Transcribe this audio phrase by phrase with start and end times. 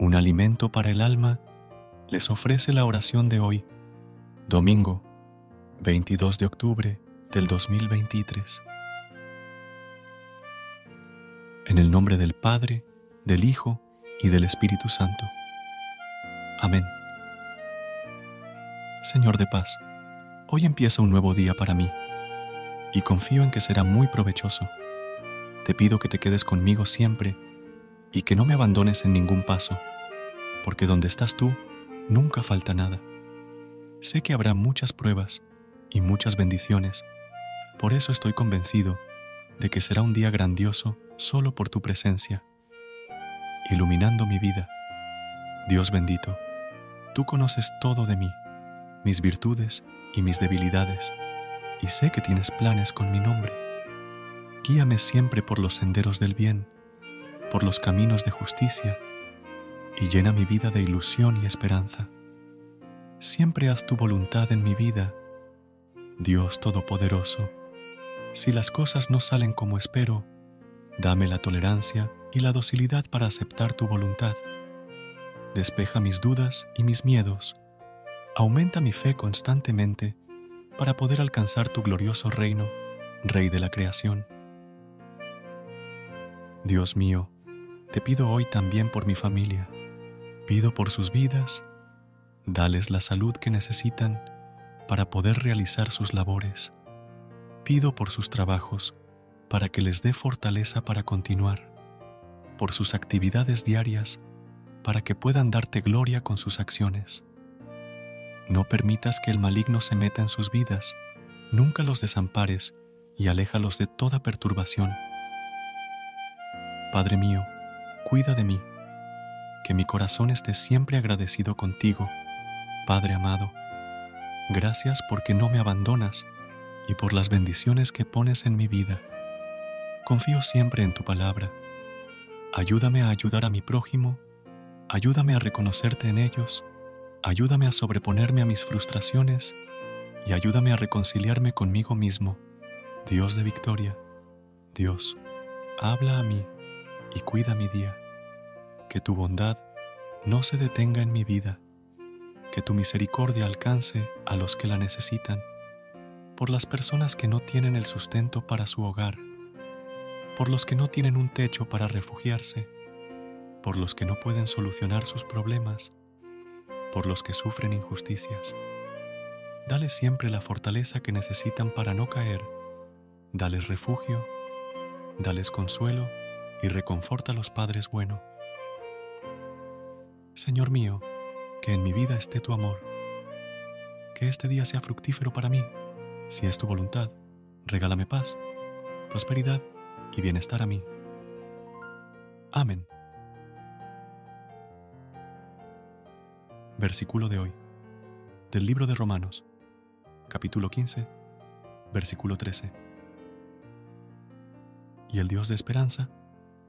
[0.00, 1.40] Un alimento para el alma,
[2.08, 3.66] les ofrece la oración de hoy,
[4.48, 5.04] domingo
[5.82, 7.00] 22 de octubre
[7.30, 8.62] del 2023.
[11.66, 12.82] En el nombre del Padre,
[13.26, 13.78] del Hijo
[14.22, 15.22] y del Espíritu Santo.
[16.62, 16.82] Amén.
[19.02, 19.76] Señor de paz,
[20.48, 21.90] hoy empieza un nuevo día para mí
[22.94, 24.66] y confío en que será muy provechoso.
[25.66, 27.36] Te pido que te quedes conmigo siempre
[28.12, 29.78] y que no me abandones en ningún paso
[30.64, 31.54] porque donde estás tú
[32.08, 33.00] nunca falta nada.
[34.00, 35.42] Sé que habrá muchas pruebas
[35.90, 37.04] y muchas bendiciones,
[37.78, 38.98] por eso estoy convencido
[39.58, 42.42] de que será un día grandioso solo por tu presencia,
[43.70, 44.68] iluminando mi vida.
[45.68, 46.38] Dios bendito,
[47.14, 48.30] tú conoces todo de mí,
[49.04, 51.12] mis virtudes y mis debilidades,
[51.82, 53.52] y sé que tienes planes con mi nombre.
[54.64, 56.66] Guíame siempre por los senderos del bien,
[57.50, 58.98] por los caminos de justicia,
[60.00, 62.08] y llena mi vida de ilusión y esperanza.
[63.18, 65.14] Siempre haz tu voluntad en mi vida,
[66.18, 67.50] Dios Todopoderoso.
[68.32, 70.24] Si las cosas no salen como espero,
[70.98, 74.34] dame la tolerancia y la docilidad para aceptar tu voluntad.
[75.54, 77.56] Despeja mis dudas y mis miedos.
[78.36, 80.16] Aumenta mi fe constantemente
[80.78, 82.66] para poder alcanzar tu glorioso reino,
[83.22, 84.24] Rey de la creación.
[86.64, 87.28] Dios mío,
[87.92, 89.68] te pido hoy también por mi familia
[90.50, 91.62] pido por sus vidas,
[92.44, 94.20] dales la salud que necesitan
[94.88, 96.72] para poder realizar sus labores.
[97.62, 98.92] Pido por sus trabajos,
[99.48, 101.72] para que les dé fortaleza para continuar,
[102.58, 104.18] por sus actividades diarias,
[104.82, 107.22] para que puedan darte gloria con sus acciones.
[108.48, 110.96] No permitas que el maligno se meta en sus vidas,
[111.52, 112.74] nunca los desampares
[113.16, 114.90] y aléjalos de toda perturbación.
[116.92, 117.40] Padre mío,
[118.04, 118.60] cuida de mí
[119.64, 122.08] que mi corazón esté siempre agradecido contigo,
[122.86, 123.52] Padre amado.
[124.48, 126.24] Gracias porque no me abandonas
[126.88, 129.00] y por las bendiciones que pones en mi vida.
[130.04, 131.52] Confío siempre en tu palabra.
[132.52, 134.18] Ayúdame a ayudar a mi prójimo,
[134.88, 136.64] ayúdame a reconocerte en ellos,
[137.22, 139.54] ayúdame a sobreponerme a mis frustraciones
[140.26, 142.36] y ayúdame a reconciliarme conmigo mismo,
[143.08, 143.96] Dios de victoria.
[144.74, 145.16] Dios,
[145.80, 146.44] habla a mí
[147.14, 147.99] y cuida mi día
[148.90, 149.56] que tu bondad
[150.26, 151.60] no se detenga en mi vida,
[152.50, 155.40] que tu misericordia alcance a los que la necesitan,
[156.36, 159.16] por las personas que no tienen el sustento para su hogar,
[160.36, 162.68] por los que no tienen un techo para refugiarse,
[163.62, 165.92] por los que no pueden solucionar sus problemas,
[166.92, 168.56] por los que sufren injusticias.
[169.68, 172.42] Dale siempre la fortaleza que necesitan para no caer,
[173.32, 174.26] dales refugio,
[175.20, 176.08] dales consuelo
[176.60, 178.29] y reconforta a los padres buenos
[180.40, 181.02] Señor mío,
[181.60, 182.80] que en mi vida esté tu amor.
[184.14, 185.62] Que este día sea fructífero para mí.
[186.30, 187.10] Si es tu voluntad,
[187.66, 188.38] regálame paz,
[189.10, 189.60] prosperidad
[190.16, 190.82] y bienestar a mí.
[192.52, 192.86] Amén.
[196.78, 197.52] Versículo de hoy.
[198.50, 199.44] Del libro de Romanos,
[200.30, 201.06] capítulo 15,
[201.92, 202.72] versículo 13.
[205.10, 206.08] Y el Dios de esperanza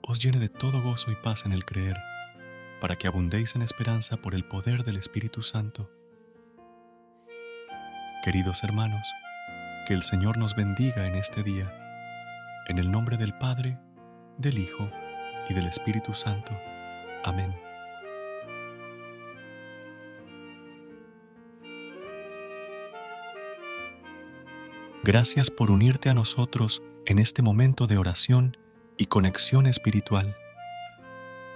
[0.02, 1.96] os llene de todo gozo y paz en el creer
[2.82, 5.90] para que abundéis en esperanza por el poder del Espíritu Santo.
[8.26, 9.08] Queridos hermanos,
[9.88, 11.72] que el Señor nos bendiga en este día,
[12.68, 13.78] en el nombre del Padre,
[14.38, 14.90] del Hijo
[15.48, 16.60] y del Espíritu Santo.
[17.24, 17.56] Amén.
[25.04, 28.58] Gracias por unirte a nosotros en este momento de oración
[28.98, 30.36] y conexión espiritual.